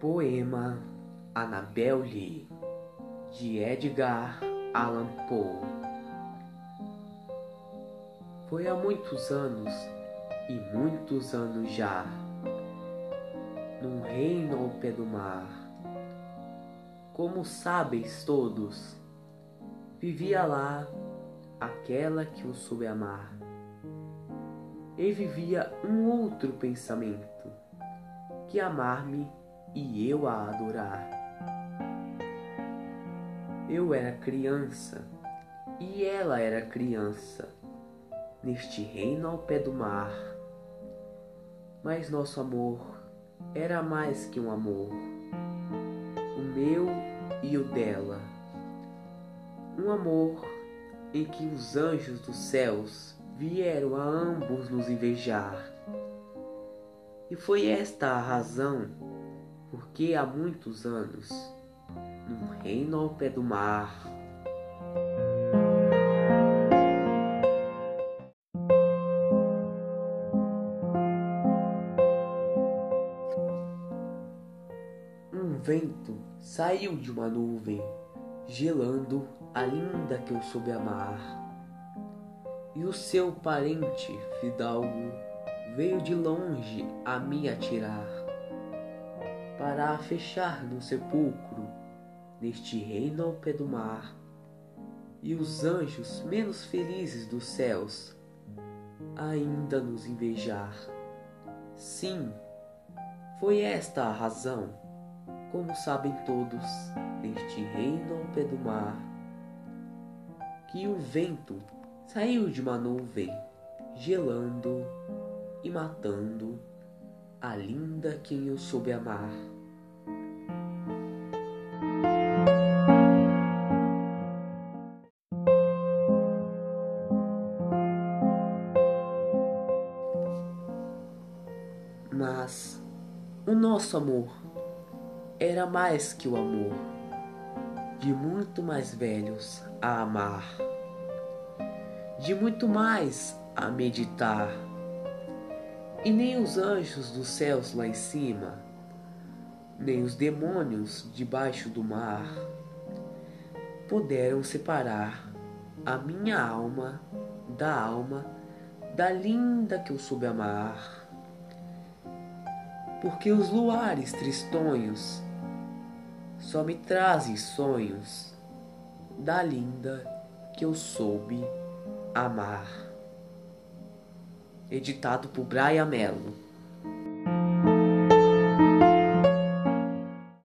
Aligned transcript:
Poema 0.00 0.78
Annabel 1.34 1.98
Lee 1.98 2.48
de 3.32 3.58
Edgar 3.58 4.40
Allan 4.72 5.08
Poe 5.28 5.60
Foi 8.48 8.66
há 8.66 8.74
muitos 8.74 9.30
anos 9.30 9.70
e 10.48 10.54
muitos 10.74 11.34
anos 11.34 11.70
já, 11.72 12.06
num 13.82 14.00
reino 14.00 14.64
ao 14.64 14.70
pé 14.80 14.90
do 14.90 15.04
mar. 15.04 15.46
Como 17.12 17.44
sábeis 17.44 18.24
todos, 18.24 18.96
vivia 19.98 20.46
lá 20.46 20.86
aquela 21.60 22.24
que 22.24 22.46
o 22.46 22.54
soube 22.54 22.86
amar. 22.86 23.30
E 24.96 25.12
vivia 25.12 25.70
um 25.84 26.08
outro 26.08 26.54
pensamento, 26.54 27.52
que 28.48 28.58
amar-me 28.58 29.28
e 29.74 30.08
eu 30.08 30.26
a 30.26 30.48
adorar. 30.48 31.08
Eu 33.68 33.94
era 33.94 34.12
criança 34.12 35.04
e 35.78 36.04
ela 36.04 36.40
era 36.40 36.66
criança, 36.66 37.48
neste 38.42 38.82
reino 38.82 39.28
ao 39.28 39.38
pé 39.38 39.58
do 39.58 39.72
mar. 39.72 40.12
Mas 41.82 42.10
nosso 42.10 42.40
amor 42.40 42.80
era 43.54 43.82
mais 43.82 44.26
que 44.26 44.40
um 44.40 44.50
amor, 44.50 44.90
o 46.36 46.40
meu 46.40 46.86
e 47.42 47.56
o 47.56 47.64
dela. 47.64 48.20
Um 49.78 49.90
amor 49.90 50.44
em 51.14 51.24
que 51.24 51.46
os 51.46 51.76
anjos 51.76 52.20
dos 52.20 52.36
céus 52.36 53.14
vieram 53.36 53.96
a 53.96 54.02
ambos 54.02 54.68
nos 54.68 54.88
invejar. 54.88 55.72
E 57.30 57.36
foi 57.36 57.66
esta 57.68 58.10
a 58.10 58.20
razão 58.20 58.90
porque 59.70 60.14
há 60.14 60.26
muitos 60.26 60.84
anos, 60.84 61.28
num 62.28 62.62
reino 62.62 62.98
ao 62.98 63.10
pé 63.10 63.28
do 63.28 63.42
mar, 63.42 64.04
um 75.32 75.58
vento 75.62 76.18
saiu 76.40 76.96
de 76.96 77.10
uma 77.12 77.28
nuvem, 77.28 77.80
gelando 78.48 79.28
a 79.54 79.62
linda 79.62 80.18
que 80.18 80.34
eu 80.34 80.42
soube 80.42 80.72
amar. 80.72 81.38
E 82.74 82.84
o 82.84 82.92
seu 82.92 83.32
parente 83.32 84.18
fidalgo 84.40 85.12
veio 85.76 86.00
de 86.00 86.14
longe 86.14 86.84
a 87.04 87.18
me 87.18 87.48
atirar 87.48 88.19
para 89.60 89.90
a 89.90 89.98
fechar 89.98 90.64
no 90.64 90.80
sepulcro, 90.80 91.68
neste 92.40 92.78
reino 92.78 93.24
ao 93.24 93.32
pé 93.34 93.52
do 93.52 93.68
mar, 93.68 94.16
e 95.22 95.34
os 95.34 95.66
anjos 95.66 96.22
menos 96.22 96.64
felizes 96.64 97.26
dos 97.26 97.44
céus 97.44 98.16
ainda 99.14 99.78
nos 99.78 100.06
invejar. 100.06 100.74
Sim, 101.76 102.32
foi 103.38 103.60
esta 103.60 104.04
a 104.04 104.12
razão, 104.12 104.70
como 105.52 105.74
sabem 105.74 106.14
todos, 106.24 106.64
neste 107.20 107.62
reino 107.62 108.14
ao 108.14 108.24
pé 108.32 108.44
do 108.44 108.56
mar, 108.56 108.96
que 110.72 110.88
o 110.88 110.96
vento 110.96 111.58
saiu 112.06 112.48
de 112.48 112.62
uma 112.62 112.78
nuvem, 112.78 113.30
gelando 113.94 114.86
e 115.62 115.68
matando 115.68 116.69
a 117.40 117.56
linda 117.56 118.20
quem 118.22 118.48
eu 118.48 118.58
soube 118.58 118.92
amar. 118.92 119.30
Mas 132.12 132.82
o 133.46 133.54
nosso 133.54 133.96
amor 133.96 134.28
era 135.38 135.64
mais 135.66 136.12
que 136.12 136.28
o 136.28 136.36
amor 136.36 136.74
de 137.98 138.12
muito 138.12 138.62
mais 138.62 138.94
velhos 138.94 139.62
a 139.80 140.02
amar, 140.02 140.44
de 142.18 142.34
muito 142.34 142.68
mais 142.68 143.38
a 143.56 143.68
meditar 143.70 144.69
e 146.04 146.10
nem 146.10 146.40
os 146.40 146.56
anjos 146.56 147.10
dos 147.10 147.28
céus 147.28 147.74
lá 147.74 147.86
em 147.86 147.92
cima, 147.92 148.58
nem 149.78 150.02
os 150.02 150.14
demônios 150.14 151.10
debaixo 151.14 151.68
do 151.68 151.84
mar 151.84 152.26
puderam 153.88 154.42
separar 154.42 155.30
a 155.84 155.98
minha 155.98 156.40
alma 156.40 157.00
da 157.58 157.74
alma 157.74 158.24
da 158.94 159.10
linda 159.10 159.78
que 159.78 159.92
eu 159.92 159.98
soube 159.98 160.26
amar. 160.26 161.06
Porque 163.02 163.30
os 163.32 163.50
luares 163.50 164.12
tristonhos 164.12 165.22
só 166.38 166.62
me 166.62 166.76
trazem 166.76 167.36
sonhos 167.36 168.34
da 169.18 169.42
linda 169.42 170.04
que 170.56 170.64
eu 170.64 170.74
soube 170.74 171.42
amar 172.14 172.89
editado 174.70 175.28
por 175.28 175.44
Brian 175.44 175.88
Mello. 175.88 176.49